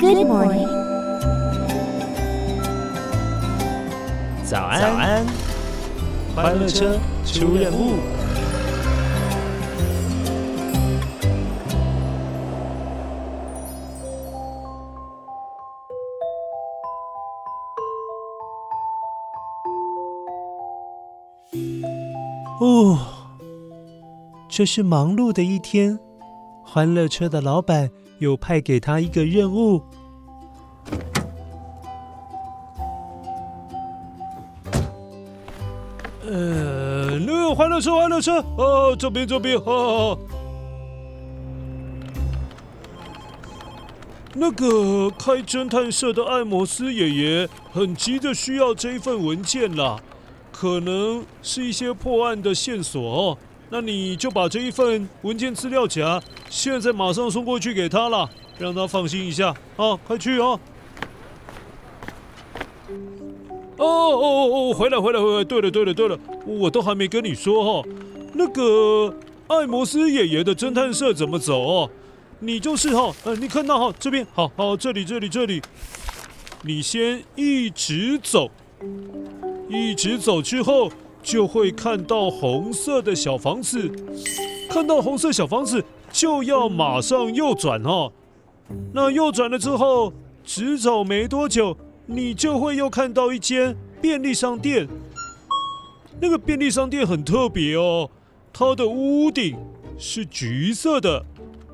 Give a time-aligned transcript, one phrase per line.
[0.00, 0.68] Good morning，
[4.44, 5.26] 早安，早安，
[6.34, 7.94] 欢乐车出任务。
[22.60, 22.98] 哦，
[24.48, 25.98] 这是忙碌的一天。
[26.66, 27.90] 欢乐车的老板
[28.24, 29.82] 又派给他一个任务。
[36.26, 40.18] 呃，那个欢乐车，欢乐车，哦，这边，这边，哦。
[44.32, 50.00] 那个开侦探社的艾摩斯爷爷很急的需要这一份文件啦，
[50.50, 53.38] 可能是一些破案的线索哦。
[53.76, 59.96] 那你就把这一份文件资料夹，现在马上送过去给他了，让他放心一下啊！
[60.06, 60.46] 快去啊！
[63.76, 65.42] 哦哦哦，回来回来回来！
[65.42, 66.16] 对了对了对了，
[66.46, 67.88] 我都还没跟你说哈，
[68.34, 69.12] 那个
[69.48, 71.90] 艾摩斯爷爷的侦探社怎么走哦？
[72.38, 75.60] 你就是哈，呃，你看到哈这边，好好这里这里这里，
[76.62, 78.48] 你先一直走，
[79.68, 80.88] 一直走之后。
[81.24, 83.90] 就会看到红色的小房子，
[84.68, 88.12] 看到红色小房子就要马上右转哦。
[88.92, 90.12] 那右转了之后，
[90.44, 94.86] 直走没多久，你就会又看到一间便利商店。
[96.20, 98.10] 那个便利商店很特别哦，
[98.52, 99.56] 它的屋顶
[99.98, 101.24] 是橘色的，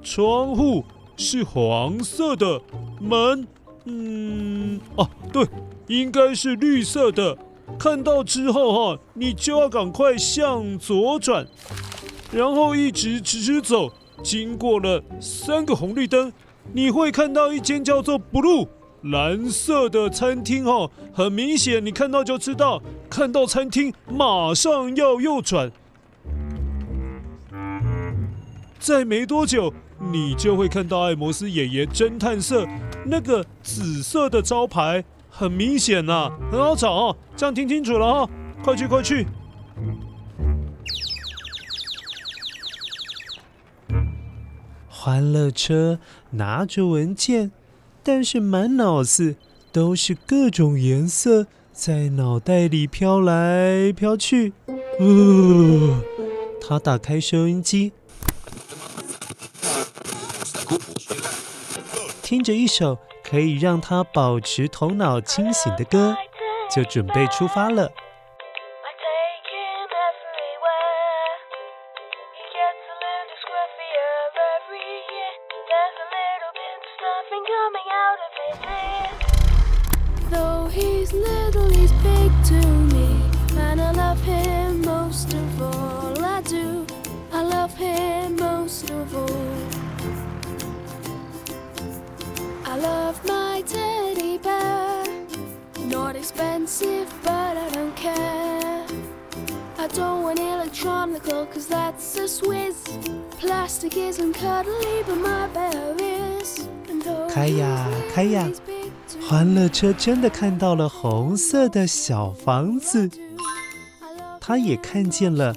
[0.00, 0.84] 窗户
[1.16, 2.62] 是黄色的，
[3.00, 3.46] 门，
[3.84, 5.44] 嗯，啊，对，
[5.88, 7.36] 应该是绿色的。
[7.78, 11.46] 看到之后哈，你就要赶快向左转，
[12.30, 13.90] 然后一直直直走，
[14.22, 16.32] 经过了三个红绿灯，
[16.72, 18.68] 你会看到一间叫做 “blue”
[19.02, 20.90] 蓝色的餐厅哈。
[21.12, 25.72] 很明显，你看到就知道，看到餐厅马上要右转。
[28.78, 29.72] 在没多久，
[30.12, 32.66] 你就会看到艾摩斯爷爷侦探社
[33.06, 35.02] 那个紫色的招牌。
[35.40, 38.30] 很明显呐、很好找哦，这样听清楚了、哦，
[38.62, 39.26] 快去快去！
[44.86, 45.98] 欢乐车
[46.32, 47.52] 拿着文件，
[48.02, 49.36] 但是满脑子
[49.72, 54.52] 都是各种颜色，在脑袋里飘来飘去。
[54.98, 56.02] 呃，
[56.60, 57.92] 他打开收音机，
[62.22, 62.98] 听着一首。
[63.30, 66.16] 可以让他保持头脑清醒的歌，
[66.68, 67.92] 就准备出发了。
[107.28, 108.48] 开呀开呀！
[109.28, 113.10] 欢乐车真的看到了红色的小房子，
[114.40, 115.56] 他也看见了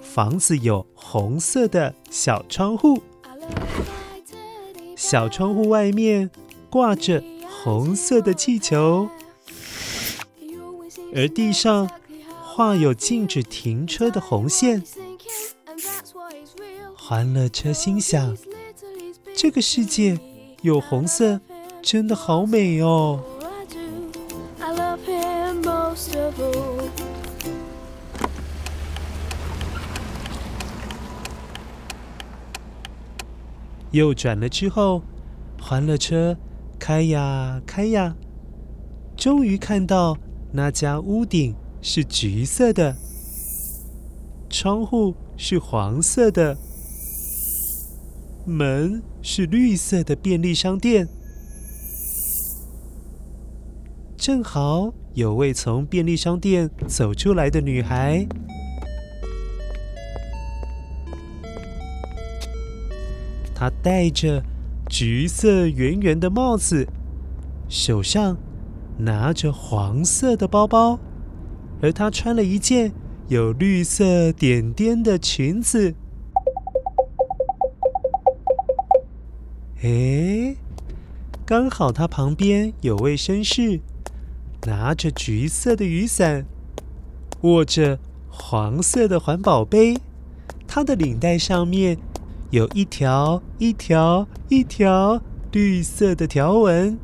[0.00, 3.02] 房子有红色的小窗户，
[4.96, 6.30] 小窗户外面
[6.72, 9.06] 挂着红色的气球，
[11.14, 11.86] 而地上
[12.42, 14.82] 画有禁止停车的红线。
[16.96, 18.34] 欢乐车心想：
[19.36, 20.18] 这个世界
[20.62, 21.42] 有红色，
[21.82, 23.20] 真的好美哦！
[33.90, 35.02] 右转了之后，
[35.60, 36.34] 欢乐车
[36.84, 38.16] 开呀开呀，
[39.16, 40.18] 终于看到
[40.50, 42.96] 那家屋顶是橘色的，
[44.50, 46.58] 窗户是黄色的。
[48.44, 51.06] 门是绿色的便利商店，
[54.16, 58.26] 正好有位从便利商店走出来的女孩，
[63.54, 64.42] 她戴着
[64.92, 66.86] 橘色圆圆的帽子，
[67.66, 68.36] 手上
[68.98, 71.00] 拿着黄色的包包，
[71.80, 72.92] 而她穿了一件
[73.28, 75.94] 有绿色点点的裙子。
[79.80, 80.58] 诶，
[81.46, 83.80] 刚好他旁边有位绅士，
[84.66, 86.44] 拿着橘色的雨伞，
[87.40, 87.98] 握着
[88.28, 89.96] 黄色的环保杯，
[90.68, 91.96] 他的领带上面
[92.52, 95.22] 有一条一条一条
[95.52, 96.98] 绿色的条纹。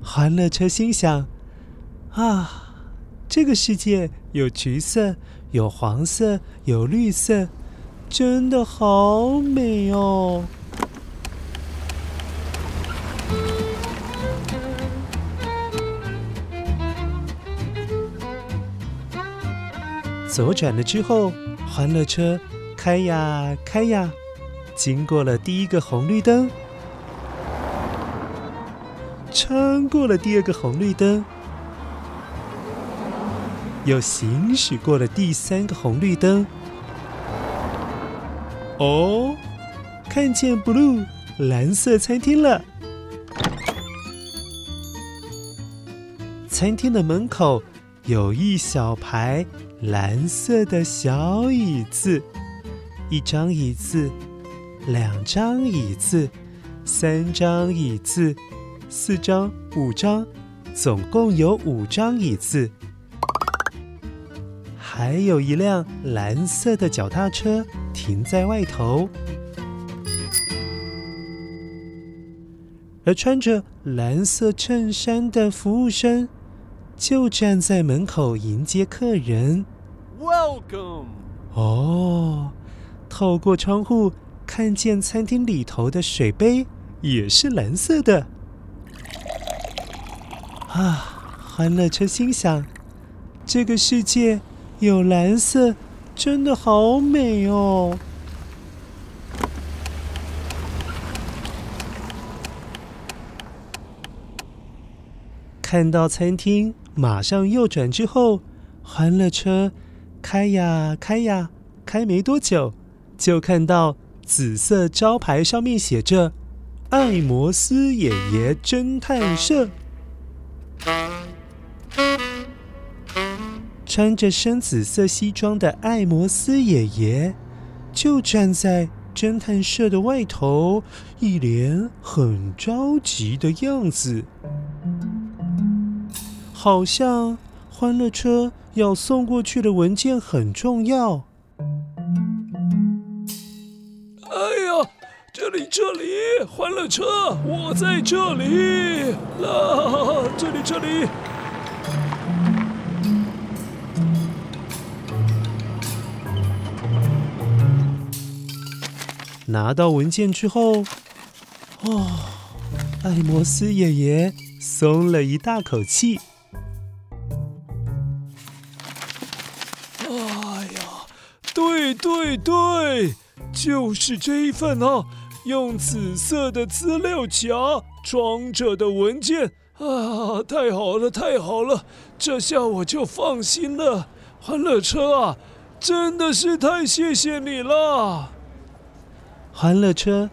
[0.00, 1.26] 欢乐车心想：
[2.12, 2.72] 啊，
[3.28, 5.16] 这个世界有橘色，
[5.50, 7.48] 有黄色，有绿色，
[8.08, 10.44] 真的好美哦！
[20.28, 21.32] 左转了之后，
[21.66, 22.38] 欢乐车
[22.84, 24.12] 开呀开呀，
[24.74, 26.50] 经过了第一个红绿灯，
[29.32, 31.24] 穿过了第二个红绿灯，
[33.86, 36.46] 又行驶过了第三个红绿灯。
[38.78, 39.34] 哦，
[40.10, 41.06] 看见 Blue
[41.38, 42.62] 蓝色餐厅了。
[46.50, 47.62] 餐厅的门口
[48.04, 49.46] 有一小排。
[49.80, 52.22] 蓝色的小椅子，
[53.14, 54.10] 一张椅子，
[54.88, 56.28] 两张椅子，
[56.84, 58.34] 三张椅子，
[58.88, 60.26] 四张，五张，
[60.74, 62.68] 总共有五张椅子。
[64.76, 69.08] 还有一辆蓝色的脚踏车停在外头，
[73.04, 76.28] 而穿着蓝色衬衫的服务生
[76.96, 79.64] 就站在门口迎接客人。
[80.20, 81.04] Welcome。
[81.52, 82.50] 哦，
[83.16, 84.12] 透过窗户
[84.44, 86.66] 看见餐厅里头的水杯
[87.00, 88.26] 也是蓝色的。
[90.66, 92.66] 啊，欢乐车心想：
[93.46, 94.40] 这个世界
[94.80, 95.76] 有蓝色，
[96.16, 97.96] 真的好美哦。
[105.62, 108.40] 看到餐厅，马上右转之后，
[108.82, 109.70] 欢乐车。
[110.20, 111.50] 开呀开呀，
[111.86, 112.74] 开没多久，
[113.24, 116.34] 就看到紫色招牌上面写着
[116.92, 119.70] “艾摩斯爷爷侦探社”。
[123.86, 127.34] 穿着深紫色西装的艾摩斯爷爷
[127.94, 130.82] 就站在侦探社的外头，
[131.18, 134.22] 一脸很着急的样子，
[136.52, 137.38] 好像
[137.70, 138.52] 欢乐车。
[138.74, 141.24] 要送过去的文件很重要。
[145.44, 147.04] 这里这里，欢乐车，
[147.44, 149.12] 我在这里
[149.42, 150.26] 啦！
[150.38, 151.06] 这里这里。
[159.44, 160.82] 拿到文件之后，
[161.82, 162.10] 哦，
[163.02, 166.18] 艾摩斯爷爷松了一大口气。
[169.98, 170.80] 哎呀
[171.52, 173.14] 对对对，
[173.52, 175.04] 就是这一份啊，
[175.44, 177.48] 用紫色的资料夹
[178.02, 180.42] 装着的文件啊！
[180.42, 181.84] 太好了，太好了，
[182.18, 184.08] 这下我就放心了。
[184.40, 185.36] 欢乐车啊，
[185.78, 188.30] 真的是太谢谢你了。
[189.52, 190.30] 欢乐车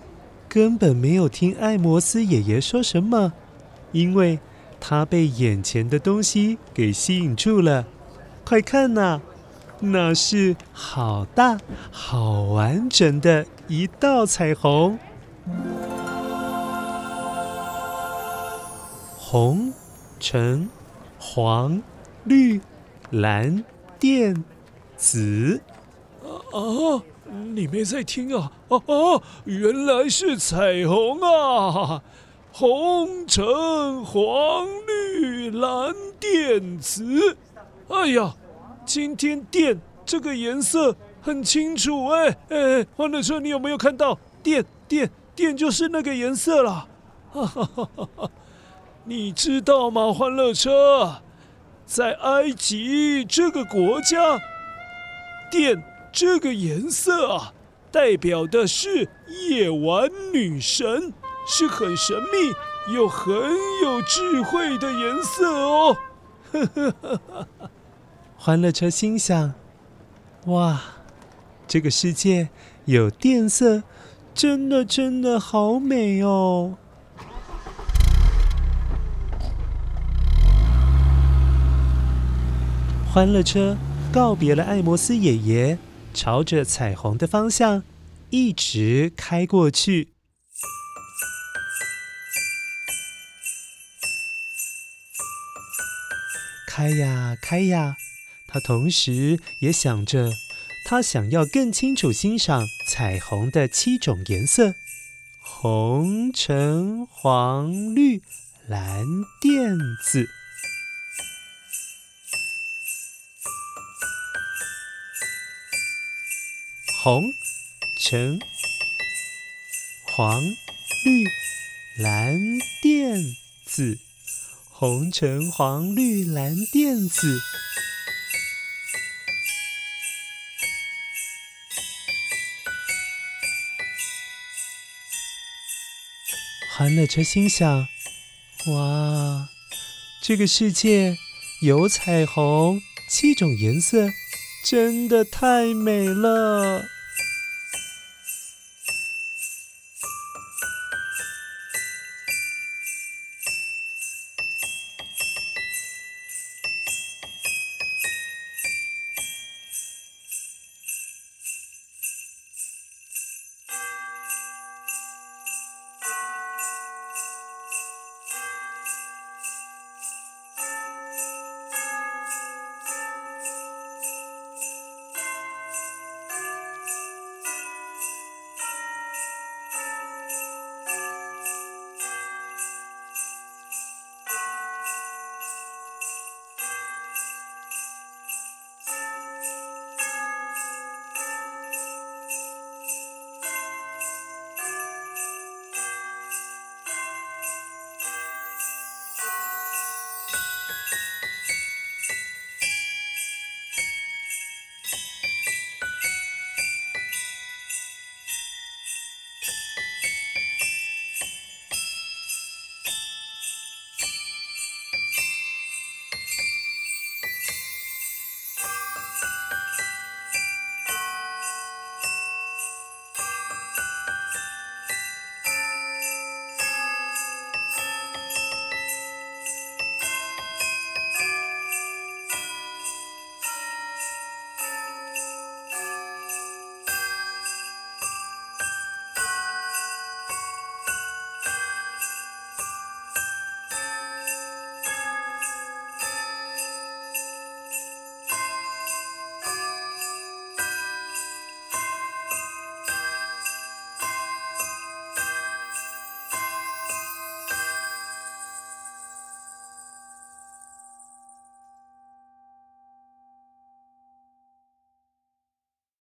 [0.48, 3.34] 根本没有听艾摩斯爷爷说什么，
[3.92, 4.40] 因为
[4.80, 7.86] 他被眼前的东西给吸引住了。
[8.46, 9.22] 快看呐！
[9.84, 11.58] 那是好大、
[11.92, 15.00] 好完整的一道彩虹，
[19.18, 19.74] 红、
[20.20, 20.70] 橙、
[21.18, 21.82] 黄、
[22.26, 22.60] 绿、
[23.12, 23.64] 蓝、
[24.00, 24.44] 靛、
[24.98, 25.62] 紫。
[26.24, 27.02] 啊，
[27.54, 28.52] 你没在听啊？
[28.68, 32.02] 哦哦，原来是彩虹啊！
[32.52, 37.38] 红、橙、黄、绿、蓝、靛、紫。
[37.88, 38.36] 哎呀！
[38.84, 46.88] 今天靛这个颜色很清楚哎哎，欢乐车，你有没有看到靛靛电就是那个颜色了？
[49.06, 51.22] 你知道吗，欢乐车，
[51.86, 54.40] 在埃及这个国家，
[55.50, 57.54] 电这个颜色啊，
[57.92, 59.10] 代表的是
[59.50, 61.14] 夜晚女神，
[61.48, 63.34] 是很神秘又很
[63.84, 65.98] 有智慧的颜色哦。
[66.52, 67.48] 呵呵呵呵
[68.38, 69.54] 欢乐车心想
[70.48, 70.82] ：“哇，
[71.68, 72.50] 这个世界
[72.86, 73.84] 有电色，
[74.34, 76.78] 真的真的好美哦。
[83.14, 83.78] 欢乐车
[84.12, 85.78] 告别了艾摩斯爷爷
[86.14, 87.84] 朝着彩虹的方向
[88.30, 90.14] 一直开过去。
[96.66, 97.98] 开呀开呀
[98.48, 100.32] 他同时也想着
[100.92, 104.76] 他想要更清楚欣赏彩虹的七种颜色：
[105.40, 108.22] 红、橙、黄、绿、
[108.68, 109.06] 蓝、
[109.40, 110.28] 靛、紫。
[117.02, 117.24] 红、
[117.98, 118.38] 橙、
[120.08, 120.42] 黄、
[121.06, 121.24] 绿、
[122.04, 122.38] 蓝、
[122.84, 123.34] 靛、
[123.66, 123.98] 紫。
[124.70, 127.40] 红、橙、黄、绿、蓝、靛、紫。
[136.82, 137.88] 欢乐车心想：
[138.66, 139.50] 哇，
[140.20, 141.16] 这个世界
[141.62, 144.10] 有彩虹，七种颜色，
[144.66, 146.84] 真的太美了。